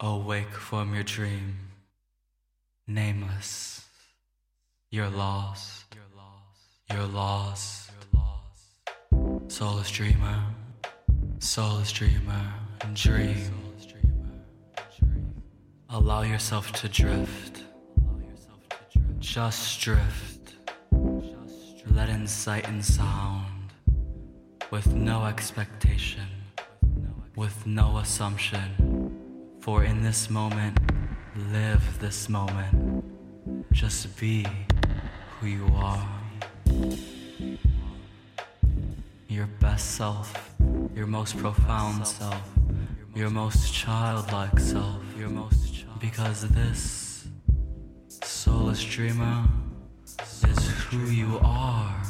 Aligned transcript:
Awake 0.00 0.52
from 0.52 0.92
your 0.92 1.04
dream, 1.04 1.56
nameless. 2.86 3.86
You're 4.90 5.08
lost. 5.08 5.86
You're 6.92 7.06
lost. 7.06 7.90
Soulless 9.48 9.90
dreamer, 9.90 10.44
soulless 11.38 11.92
dreamer, 11.92 12.52
dream. 12.92 13.50
Allow 15.88 16.22
yourself 16.22 16.72
to 16.72 16.90
drift. 16.90 17.62
Just 19.18 19.80
drift. 19.80 20.56
Let 21.90 22.10
in 22.10 22.26
sight 22.26 22.68
and 22.68 22.84
sound. 22.84 23.72
With 24.70 24.94
no 24.94 25.24
expectation. 25.24 26.28
With 27.34 27.66
no 27.66 27.96
assumption. 27.96 28.85
For 29.66 29.82
in 29.82 30.00
this 30.00 30.30
moment, 30.30 30.78
live 31.50 31.98
this 31.98 32.28
moment. 32.28 33.04
Just 33.72 34.16
be 34.16 34.46
who 35.40 35.48
you 35.48 35.66
are. 35.74 36.08
Your 39.26 39.48
best 39.58 39.96
self, 39.96 40.54
your 40.94 41.08
most 41.08 41.36
profound 41.38 42.06
self, 42.06 42.48
your 43.16 43.28
most 43.28 43.74
childlike 43.74 44.56
self, 44.60 45.02
your 45.18 45.30
most 45.30 45.84
because 45.98 46.42
this 46.50 47.26
soulless 48.08 48.84
dreamer 48.84 49.48
is 50.48 50.68
who 50.90 51.10
you 51.10 51.40
are. 51.42 52.04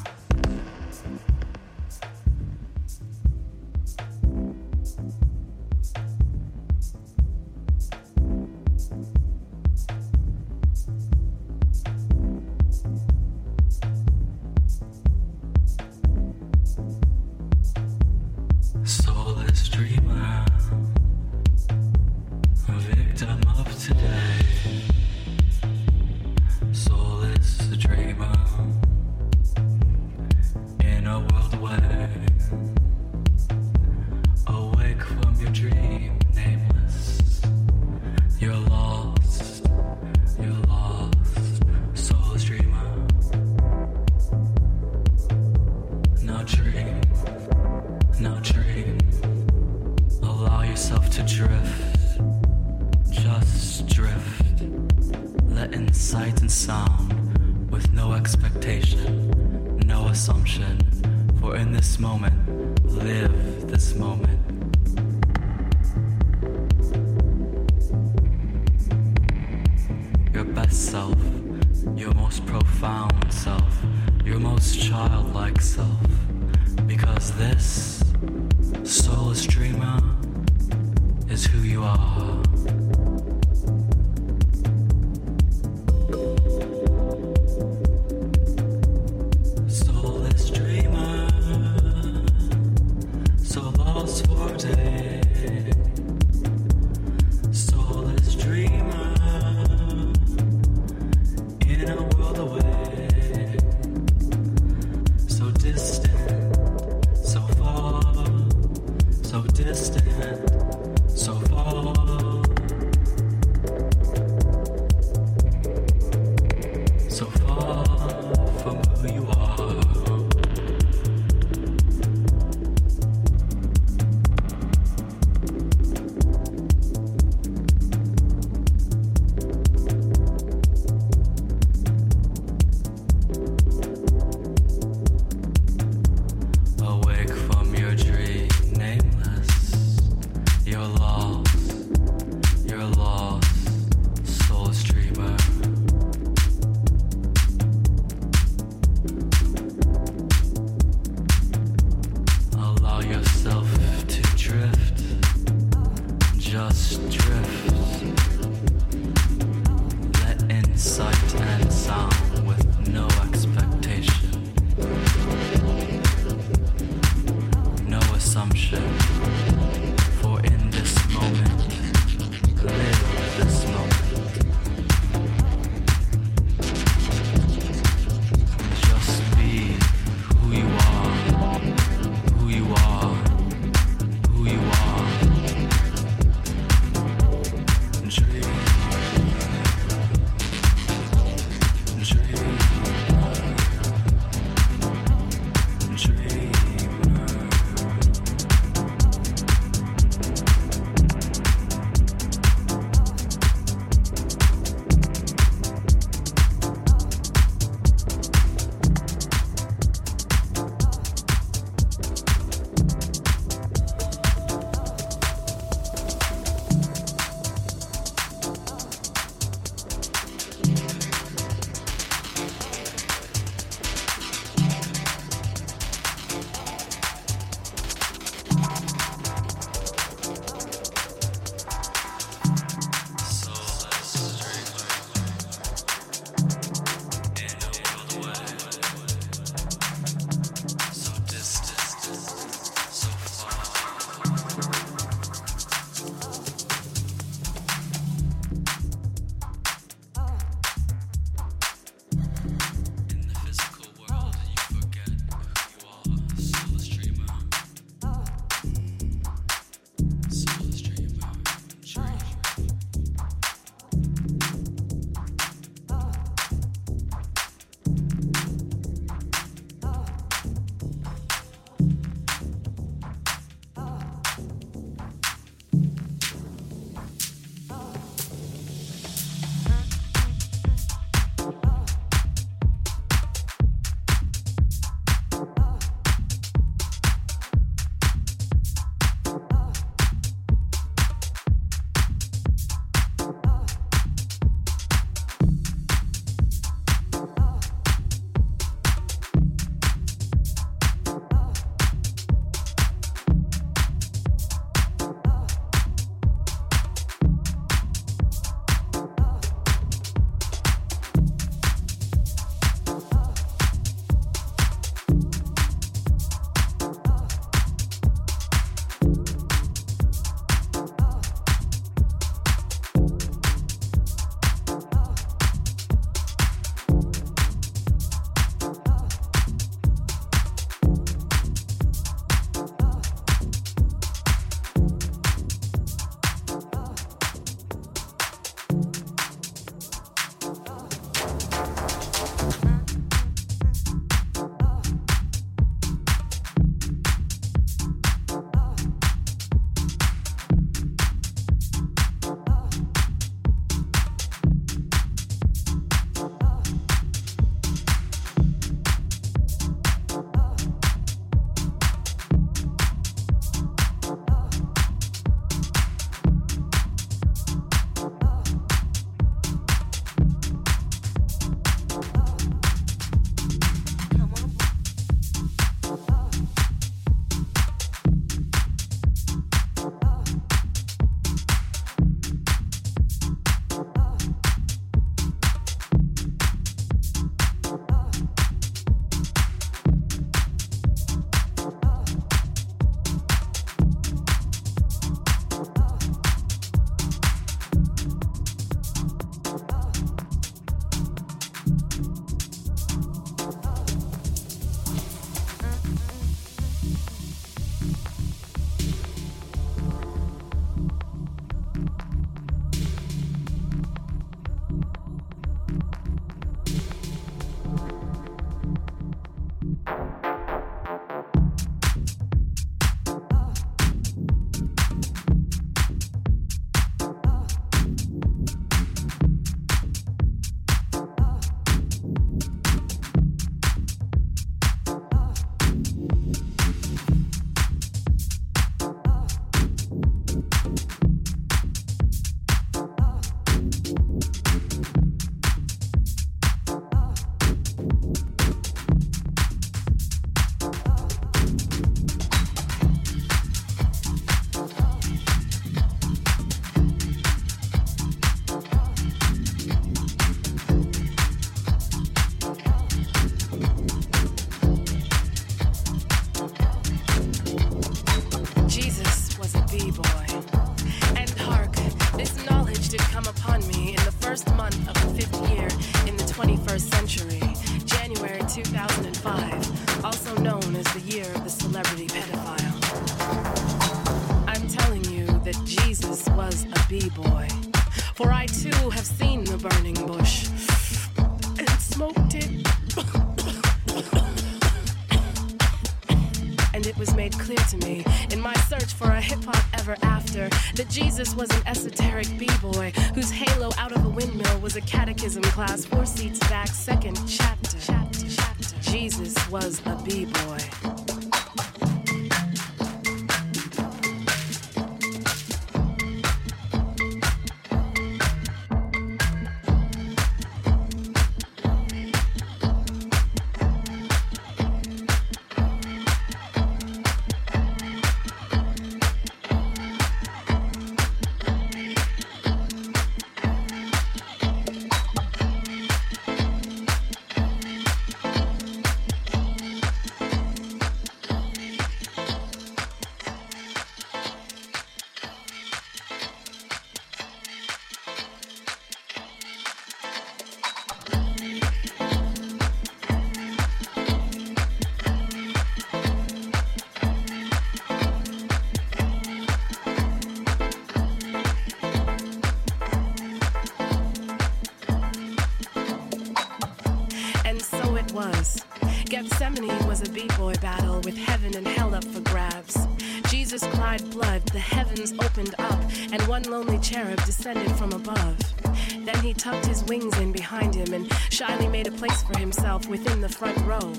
Within 582.89 583.21
the 583.21 583.29
front 583.29 583.59
row. 583.67 583.93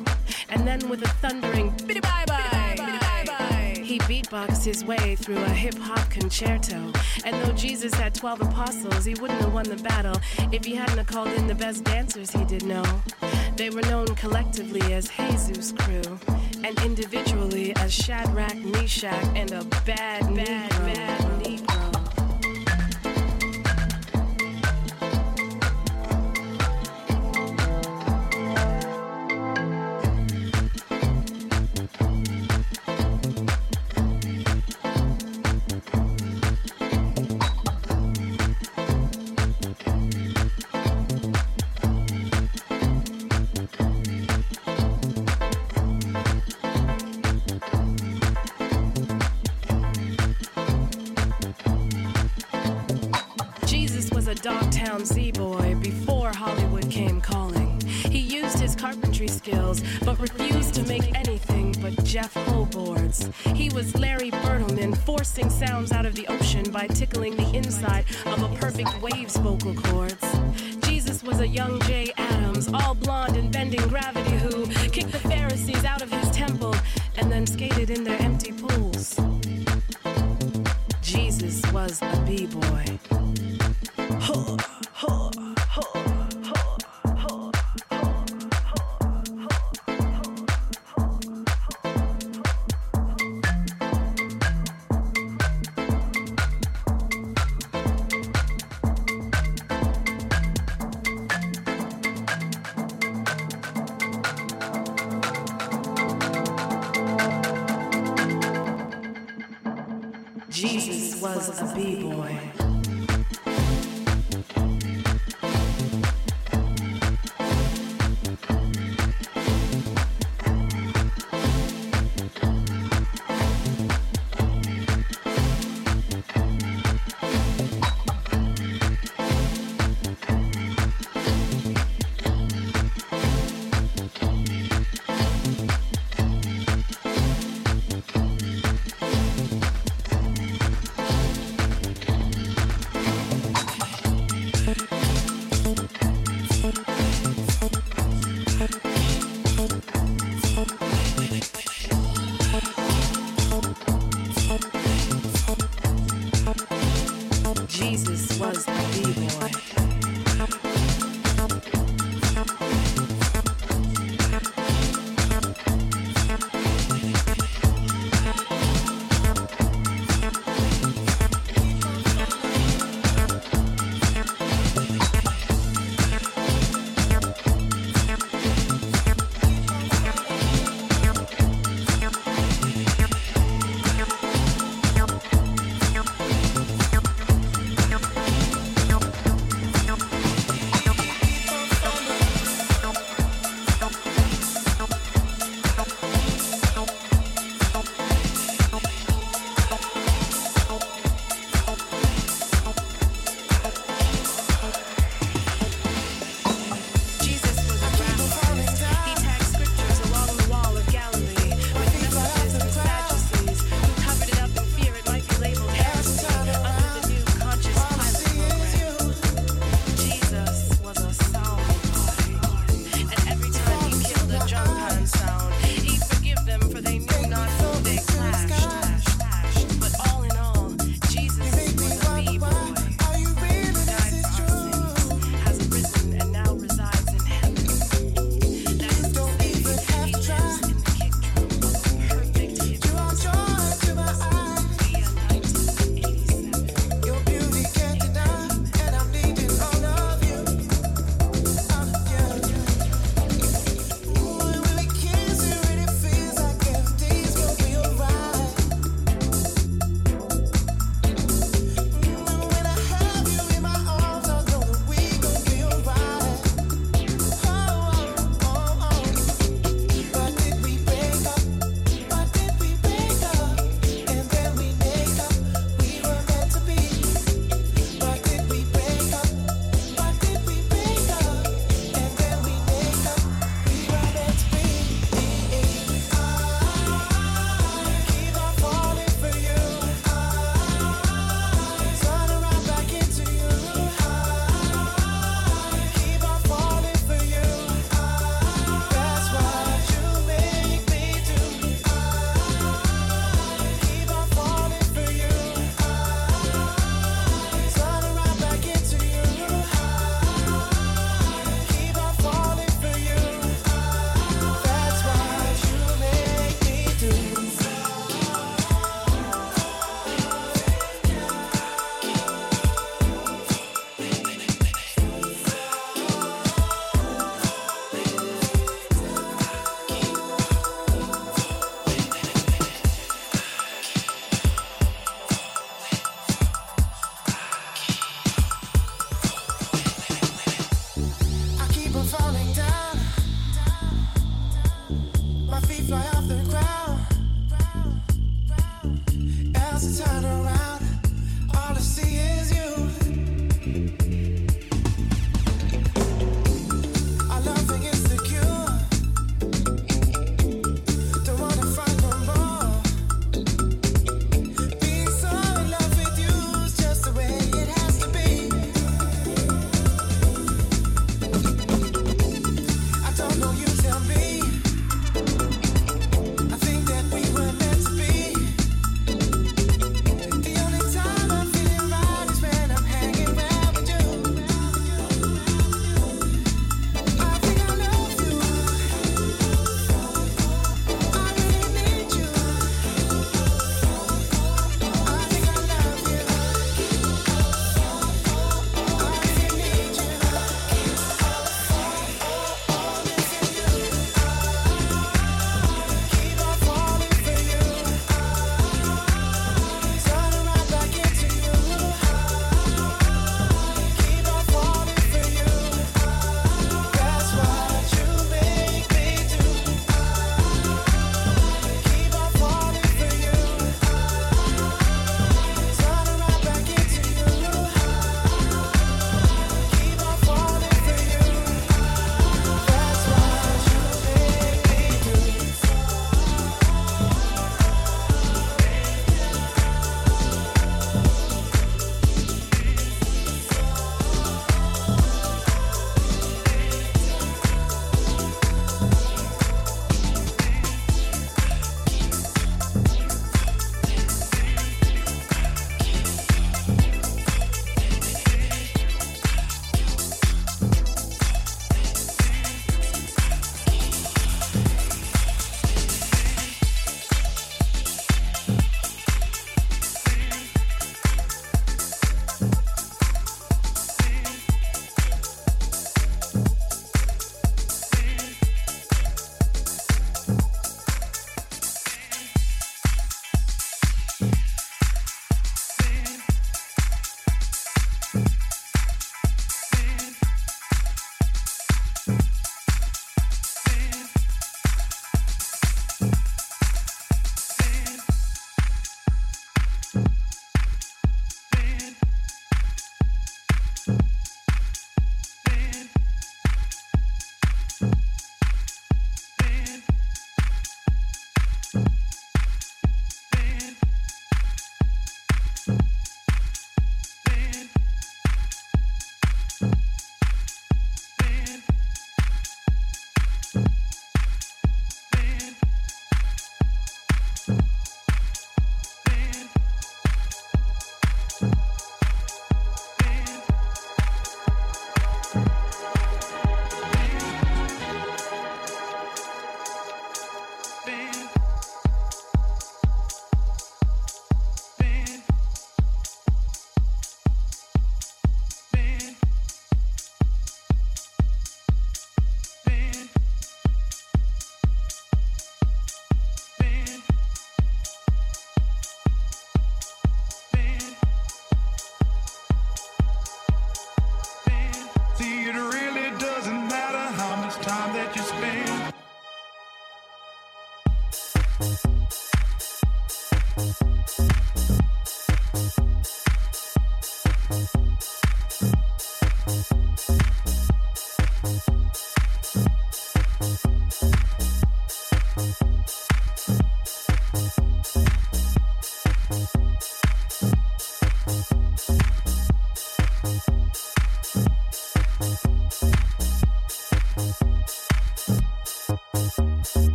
And 0.50 0.68
then 0.68 0.88
with 0.90 1.02
a 1.04 1.08
thundering 1.22 1.72
biddy 1.86 2.00
bye 2.00 2.26
bye, 2.26 3.76
he 3.84 4.00
beatboxed 4.00 4.66
his 4.66 4.84
way 4.84 5.16
through 5.16 5.38
a 5.38 5.50
hip 5.50 5.78
hop 5.78 6.10
concerto. 6.10 6.92
And 7.26 7.36
though 7.44 7.54
Jesus 7.54 7.94
had 7.94 8.14
12 8.14 8.42
apostles, 8.42 9.06
he 9.06 9.14
wouldn't 9.16 9.42
have 9.42 9.54
won 9.54 9.66
the 9.66 9.82
battle 9.84 10.16
if 10.52 10.66
he 10.66 10.76
hadn't 10.76 11.06
called 11.08 11.30
in 11.30 11.48
the 11.48 11.56
best 11.56 11.84
dancers 11.84 12.32
he 12.32 12.44
did 12.46 12.66
know. 12.66 12.86
They 13.56 13.70
were 13.70 13.82
known 13.82 14.08
collectively 14.16 14.94
as 14.94 15.10
Jesus 15.10 15.72
Crew, 15.72 16.20
and 16.64 16.80
individually 16.84 17.76
as 17.78 17.94
Shadrach, 17.94 18.56
Meshach, 18.56 19.26
and 19.36 19.52
a 19.52 19.64
bad, 19.86 20.36
bad, 20.36 20.70
bad 20.70 21.37
Z 55.08 55.32
boy 55.32 55.74
before 55.82 56.34
Hollywood 56.34 56.92
came 56.92 57.22
calling. 57.22 57.80
He 58.12 58.20
used 58.20 58.60
his 58.60 58.76
carpentry 58.76 59.30
skills, 59.30 59.82
but 60.04 60.20
refused 60.20 60.74
to 60.76 60.84
make 60.84 61.18
anything 61.18 61.74
but 61.82 62.04
Jeff 62.04 62.34
Ho 62.34 62.66
boards. 62.66 63.30
He 63.56 63.70
was 63.70 63.96
Larry 63.96 64.32
Bertlemann 64.32 64.98
forcing 64.98 65.50
sounds 65.50 65.94
out 65.94 66.06
of 66.06 66.14
the 66.16 66.28
ocean 66.28 66.57